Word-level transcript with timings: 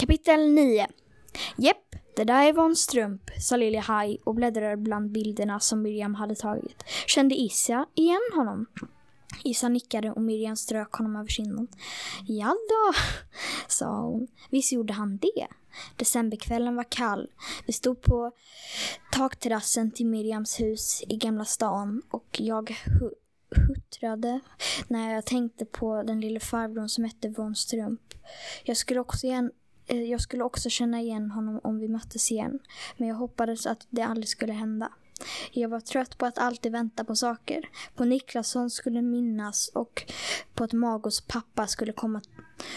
Kapitel 0.00 0.54
9 0.54 0.86
Jepp, 1.56 1.96
det 2.16 2.24
där 2.24 2.48
är 2.48 2.52
Von 2.52 2.76
Strump, 2.76 3.30
sa 3.40 3.56
Lili 3.56 3.76
Haj 3.76 4.18
och 4.24 4.34
bläddrade 4.34 4.76
bland 4.76 5.10
bilderna 5.10 5.60
som 5.60 5.82
Miriam 5.82 6.14
hade 6.14 6.34
tagit. 6.34 6.84
Kände 7.06 7.34
Issa 7.34 7.86
igen 7.94 8.30
honom? 8.34 8.66
Issa 9.44 9.68
nickade 9.68 10.10
och 10.10 10.22
Miriam 10.22 10.56
strök 10.56 10.92
honom 10.92 11.16
över 11.16 11.28
kinden. 11.28 11.68
Ja 12.26 12.56
då, 12.68 12.98
sa 13.68 14.00
hon. 14.00 14.28
Visst 14.50 14.72
gjorde 14.72 14.92
han 14.92 15.16
det. 15.16 15.46
Decemberkvällen 15.96 16.76
var 16.76 16.86
kall. 16.88 17.30
Vi 17.66 17.72
stod 17.72 18.02
på 18.02 18.32
takterrassen 19.12 19.90
till 19.90 20.06
Miriams 20.06 20.60
hus 20.60 21.02
i 21.08 21.16
Gamla 21.16 21.44
stan 21.44 22.02
och 22.10 22.36
jag 22.40 22.70
hu 22.70 23.10
huttrade 23.68 24.40
när 24.88 25.14
jag 25.14 25.26
tänkte 25.26 25.64
på 25.64 26.02
den 26.02 26.20
lille 26.20 26.40
farbrorn 26.40 26.88
som 26.88 27.04
hette 27.04 27.28
Von 27.28 27.54
Strump. 27.54 28.00
Jag 28.64 28.76
skulle 28.76 29.00
också 29.00 29.26
gärna 29.26 29.50
Eh, 29.88 30.02
jag 30.02 30.20
skulle 30.20 30.44
också 30.44 30.70
känna 30.70 31.00
igen 31.00 31.30
honom 31.30 31.60
om 31.64 31.78
vi 31.78 31.88
möttes 31.88 32.32
igen, 32.32 32.58
men 32.96 33.08
jag 33.08 33.16
hoppades 33.16 33.66
att 33.66 33.86
det 33.90 34.02
aldrig 34.02 34.28
skulle 34.28 34.52
hända. 34.52 34.92
Jag 35.52 35.68
var 35.68 35.80
trött 35.80 36.18
på 36.18 36.26
att 36.26 36.38
alltid 36.38 36.72
vänta 36.72 37.04
på 37.04 37.16
saker. 37.16 37.68
På 37.94 38.04
Niklasson 38.04 38.70
skulle 38.70 39.02
minnas 39.02 39.68
och 39.68 40.12
på 40.54 40.64
att 40.64 40.72
Magos 40.72 41.20
pappa 41.20 41.66
skulle 41.66 41.92
komma 41.92 42.20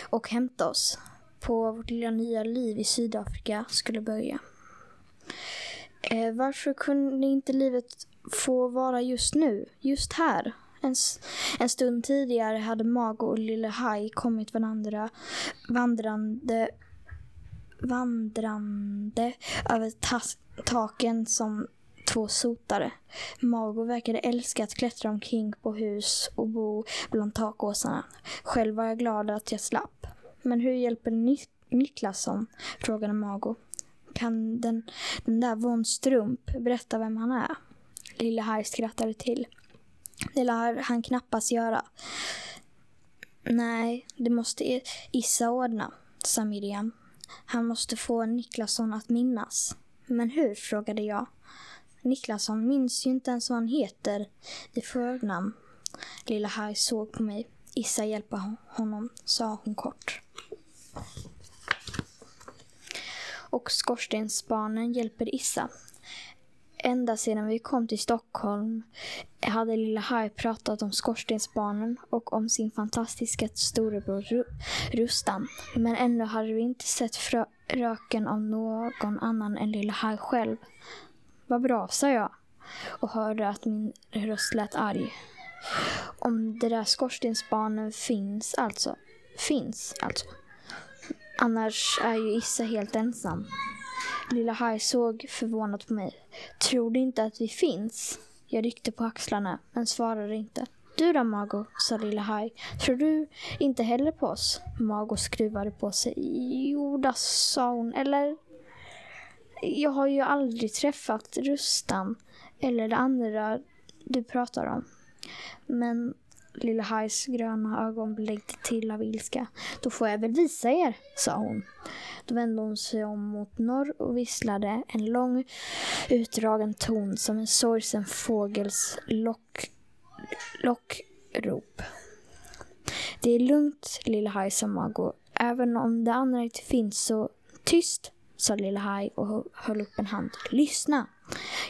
och 0.09 0.30
hämta 0.30 0.70
oss. 0.70 1.00
På 1.39 1.72
vårt 1.72 1.89
lilla 1.89 2.12
nya 2.12 2.44
liv 2.44 2.80
i 2.80 2.84
Sydafrika 2.84 3.66
skulle 3.70 4.02
börja. 4.02 4.39
Eh, 6.02 6.34
varför 6.34 6.73
kunde 6.73 7.28
inte 7.28 7.54
livet 7.54 8.08
få 8.32 8.67
vara 8.67 9.02
just 9.02 9.36
nu, 9.36 9.66
just 9.80 10.14
här? 10.14 10.54
En, 10.82 10.95
en 11.59 11.70
stund 11.70 12.04
tidigare 12.04 12.58
hade 12.58 12.84
Mago 12.84 13.26
och 13.26 13.39
Lille 13.39 13.67
Haj 13.67 14.09
kommit 14.09 14.54
varandra 14.54 15.09
vandrande 15.70 16.70
vandrande 17.82 19.34
över 19.70 19.92
taken 20.64 21.26
som 21.26 21.68
två 22.14 22.28
sotare. 22.28 22.92
Mago 23.40 23.84
verkade 23.84 24.20
älska 24.20 24.64
att 24.64 24.73
klättra 24.73 25.12
omkring 25.12 25.54
på 25.62 25.73
hus 25.73 26.30
och 26.36 26.48
bo 26.48 26.84
bland 27.12 27.34
takåsarna. 27.34 28.06
Själv 28.44 28.76
var 28.76 28.86
jag 28.86 29.00
glad 29.00 29.30
att 29.30 29.52
jag 29.52 29.62
slapp. 29.62 30.08
Men 30.42 30.60
hur 30.60 30.73
hjälper 30.73 31.12
Nik 31.12 31.50
Niklasson? 31.70 32.48
frågade 32.80 33.14
Mago. 33.14 33.56
Kan 34.14 34.62
den, 34.62 34.84
den 35.26 35.40
där 35.40 35.56
Von 35.56 35.86
Strump 35.86 36.45
berätta 36.60 36.98
vem 37.00 37.18
han 37.18 37.32
är? 37.32 37.56
Lille 38.18 38.42
Harry 38.42 38.64
skrattade 38.64 39.14
till. 39.14 39.48
Det 40.34 40.44
lär 40.44 40.76
han 40.76 41.02
knappast 41.02 41.52
göra. 41.52 41.86
Nej, 43.44 44.08
det 44.16 44.30
måste 44.30 44.82
Issa 45.11 45.50
ordna, 45.50 45.92
sa 46.23 46.45
Miriam. 46.45 46.92
Han 47.45 47.65
måste 47.65 47.97
få 47.97 48.25
Niklasson 48.25 48.93
att 48.93 49.09
minnas. 49.09 49.75
Men 50.05 50.30
hur? 50.30 50.55
frågade 50.55 51.02
jag. 51.02 51.27
Niklasson 52.02 52.67
minns 52.67 53.05
ju 53.05 53.09
inte 53.09 53.31
ens 53.31 53.49
vad 53.49 53.58
han 53.58 53.67
heter 53.67 54.30
i 54.73 54.81
förnamn. 54.81 55.53
Lilla 56.25 56.47
Harry 56.47 56.75
såg 56.75 57.11
på 57.11 57.23
mig. 57.23 57.49
Issa 57.75 58.05
hjälpa 58.05 58.58
honom, 58.67 59.09
sa 59.25 59.59
hon 59.64 59.75
kort. 59.75 60.21
Och 63.33 63.71
skorstensbarnen 63.71 64.93
hjälper 64.93 65.36
Issa. 65.36 65.69
Ända 66.92 67.18
sedan 67.18 67.48
vi 67.48 67.60
kom 67.60 67.88
till 67.88 68.00
Stockholm 68.00 68.84
hade 69.42 69.76
lilla 69.76 70.02
Harry 70.02 70.30
pratat 70.30 70.82
om 70.82 70.92
skorstensbarnen 70.92 71.98
och 72.10 72.34
om 72.34 72.50
sin 72.50 72.72
fantastiska 72.72 73.48
storebror 73.54 74.46
Rustan. 74.92 75.48
Men 75.76 75.96
ännu 75.96 76.24
hade 76.24 76.54
vi 76.54 76.62
inte 76.62 76.86
sett 76.86 77.18
röken 77.68 78.28
av 78.28 78.42
någon 78.42 79.20
annan 79.20 79.58
än 79.58 79.72
lilla 79.72 79.94
Harry 79.94 80.18
själv. 80.18 80.58
Vad 81.48 81.62
bra, 81.62 81.88
sa 81.88 82.10
jag 82.10 82.32
och 83.00 83.10
hörde 83.10 83.50
att 83.50 83.66
min 83.66 83.94
röst 84.12 84.54
lät 84.54 84.76
arg. 84.76 85.14
Om 86.20 86.60
det 86.60 86.70
där 86.70 86.84
skorstensbarnen 86.84 87.92
finns 87.92 88.54
alltså. 88.54 88.96
Finns 89.38 89.96
alltså. 90.02 90.26
Annars 91.38 92.00
är 92.04 92.16
ju 92.16 92.38
Issa 92.38 92.64
helt 92.64 92.96
ensam. 92.96 93.48
Lilla 94.31 94.53
Haj 94.53 94.80
såg 94.80 95.25
förvånat 95.30 95.87
på 95.87 95.93
mig. 95.93 96.14
Tror 96.69 96.92
du 96.92 96.99
inte 96.99 97.23
att 97.23 97.42
vi 97.42 97.47
finns? 97.47 98.19
Jag 98.47 98.65
ryckte 98.65 98.92
på 98.92 99.03
axlarna, 99.03 99.59
men 99.71 99.87
svarade 99.87 100.36
inte. 100.36 100.65
Du 100.97 101.14
då, 101.14 101.23
Mago, 101.23 101.65
sa 101.77 101.97
Lilla 101.97 102.21
Haj. 102.21 102.53
Tror 102.86 102.95
du 102.95 103.27
inte 103.59 103.83
heller 103.83 104.11
på 104.11 104.27
oss? 104.27 104.61
Mago 104.80 105.15
skruvade 105.15 105.71
på 105.71 105.92
sig. 105.92 106.14
Jo, 106.69 106.97
då, 106.97 107.14
sa 107.15 107.71
hon. 107.71 107.93
Eller? 107.93 108.37
Jag 109.61 109.89
har 109.89 110.08
ju 110.08 110.21
aldrig 110.21 110.73
träffat 110.73 111.37
Rustan, 111.37 112.15
eller 112.59 112.87
det 112.87 112.95
andra 112.95 113.59
du 114.05 114.23
pratar 114.23 114.65
om. 114.65 114.86
Men 115.65 116.13
Lilla 116.54 116.84
Hajs 116.84 117.26
gröna 117.26 117.88
ögon 117.88 118.16
blänkte 118.16 118.54
till 118.64 118.92
av 118.92 119.04
ilska. 119.04 119.48
Då 119.82 119.89
får 119.89 120.08
jag 120.08 120.17
väl 120.17 120.32
visa 120.32 120.72
er, 120.72 120.98
sa 121.16 121.36
hon. 121.36 121.64
Då 122.26 122.36
vände 122.36 122.62
hon 122.62 122.78
sig 122.78 123.06
om 123.06 123.20
mot 123.20 123.58
norr 123.58 124.02
och 124.02 124.17
visslade 124.17 124.84
en 124.88 125.06
lång 125.06 125.44
utdragen 126.10 126.73
ton 126.73 127.17
som 127.17 127.38
en 127.38 127.48
sorgsen 127.48 128.06
fågels 128.06 129.00
lock, 129.07 129.72
lockrop. 130.63 131.81
Det 133.22 133.31
är 133.31 133.40
lugnt, 133.40 134.00
Lilla 134.06 134.30
Haj, 134.30 134.51
sa 134.51 134.68
Mago. 134.68 135.13
Även 135.34 135.78
om 135.78 136.04
det 136.04 136.13
andra 136.13 136.44
inte 136.44 136.62
finns 136.62 137.06
så 137.06 137.30
tyst, 137.63 138.12
sa 138.42 138.56
Lilla 138.56 138.80
Haj 138.80 139.10
och 139.16 139.46
höll 139.54 139.81
upp 139.81 140.00
en 140.00 140.06
hand. 140.06 140.30
Lyssna! 140.52 141.07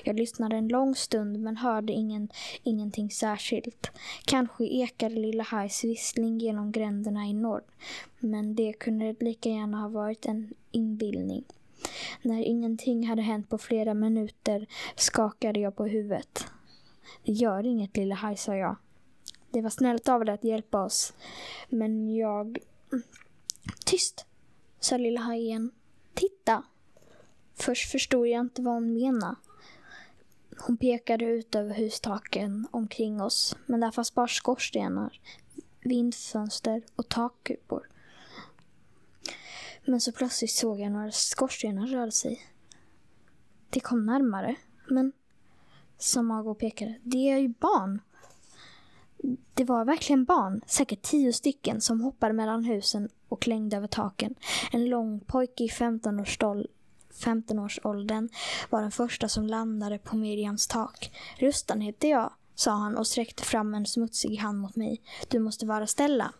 Jag 0.04 0.16
lyssnade 0.16 0.56
en 0.56 0.68
lång 0.68 0.96
stund 0.96 1.40
men 1.40 1.58
hörde 1.58 1.94
ingen, 1.94 2.30
ingenting 2.64 3.12
särskilt. 3.12 3.92
Kanske 4.26 4.66
ekade 4.66 5.16
Lilla 5.16 5.44
Hajs 5.44 5.84
vissling 5.84 6.40
genom 6.40 6.72
gränderna 6.72 7.26
i 7.26 7.34
norr. 7.34 7.64
Men 8.20 8.56
det 8.56 8.74
kunde 8.74 9.16
lika 9.20 9.50
gärna 9.50 9.78
ha 9.78 9.88
varit 9.88 10.26
en 10.26 10.54
inbildning. 10.72 11.44
När 12.22 12.44
ingenting 12.44 13.08
hade 13.08 13.22
hänt 13.22 13.50
på 13.50 13.58
flera 13.58 13.94
minuter 13.94 14.68
skakade 14.96 15.59
jag 15.59 15.76
på 15.76 15.86
huvudet. 15.86 16.46
Det 17.24 17.32
gör 17.32 17.66
inget 17.66 17.98
Lilla 17.98 18.16
Haj, 18.16 18.38
sa 18.38 18.56
jag. 18.56 18.76
Det 19.50 19.62
var 19.62 19.70
snällt 19.70 20.09
av 20.09 20.26
dig 20.26 20.34
att 20.34 20.44
hjälpa 20.44 20.84
oss. 20.84 21.14
Men 21.70 22.16
jag... 22.16 22.58
Mm, 22.92 23.03
tyst, 23.86 24.26
sa 24.80 24.98
Lilla 24.98 25.22
Haj 25.22 25.42
igen. 25.42 25.72
Titta! 26.13 26.63
Först 27.53 27.91
förstod 27.91 28.28
jag 28.28 28.41
inte 28.41 28.61
vad 28.61 28.73
hon 28.73 28.93
menade. 28.93 29.35
Hon 30.58 30.78
pekade 30.78 31.25
ut 31.25 31.55
över 31.55 31.75
hustaken 31.75 32.67
omkring 32.72 33.22
oss, 33.22 33.55
men 33.66 33.79
där 33.79 33.91
fanns 33.91 34.13
bara 34.13 34.28
skorstenar, 34.28 35.19
vindfönster 35.79 36.84
och 36.96 37.09
takkupor. 37.09 37.90
Men 39.85 40.02
så 40.02 40.11
plötsligt 40.11 40.52
såg 40.52 40.79
jag 40.79 40.91
några 40.91 41.11
skorstenar 41.11 41.87
röra 41.87 42.11
sig. 42.11 42.41
Det 43.69 43.79
kom 43.79 44.05
närmare, 44.05 44.55
men 44.90 45.11
som 45.97 46.25
Mago 46.28 46.55
pekade, 46.55 46.99
det 47.03 47.29
är 47.29 47.37
ju 47.37 47.47
barn. 47.47 48.02
Det 49.53 49.64
var 49.64 49.85
verkligen 49.85 50.25
barn, 50.25 50.61
säkert 50.67 51.02
tio 51.02 51.34
stycken, 51.34 51.81
som 51.81 52.02
hoppade 52.02 52.34
mellan 52.34 52.64
husen 52.64 53.09
och 53.31 53.41
klängde 53.41 53.78
över 53.78 53.87
taken. 53.87 54.35
En 54.72 54.89
lång 54.89 55.19
pojke 55.19 55.63
i 55.63 55.67
15-årsåldern 55.67 56.67
15-årsåldern 57.13 58.29
var 58.69 58.81
den 58.81 58.91
första 58.91 59.29
som 59.29 59.47
landade 59.47 59.97
på 59.97 60.16
Miriams 60.16 60.67
tak. 60.67 61.11
Rustan 61.37 61.81
heter 61.81 62.09
jag, 62.09 62.33
sa 62.55 62.72
han 62.72 62.97
och 62.97 63.07
sträckte 63.07 63.43
fram 63.43 63.73
en 63.73 63.85
smutsig 63.85 64.35
hand 64.37 64.59
mot 64.59 64.75
mig. 64.75 65.01
Du 65.29 65.39
måste 65.39 65.66
vara 65.66 65.87
Stella. 65.87 66.33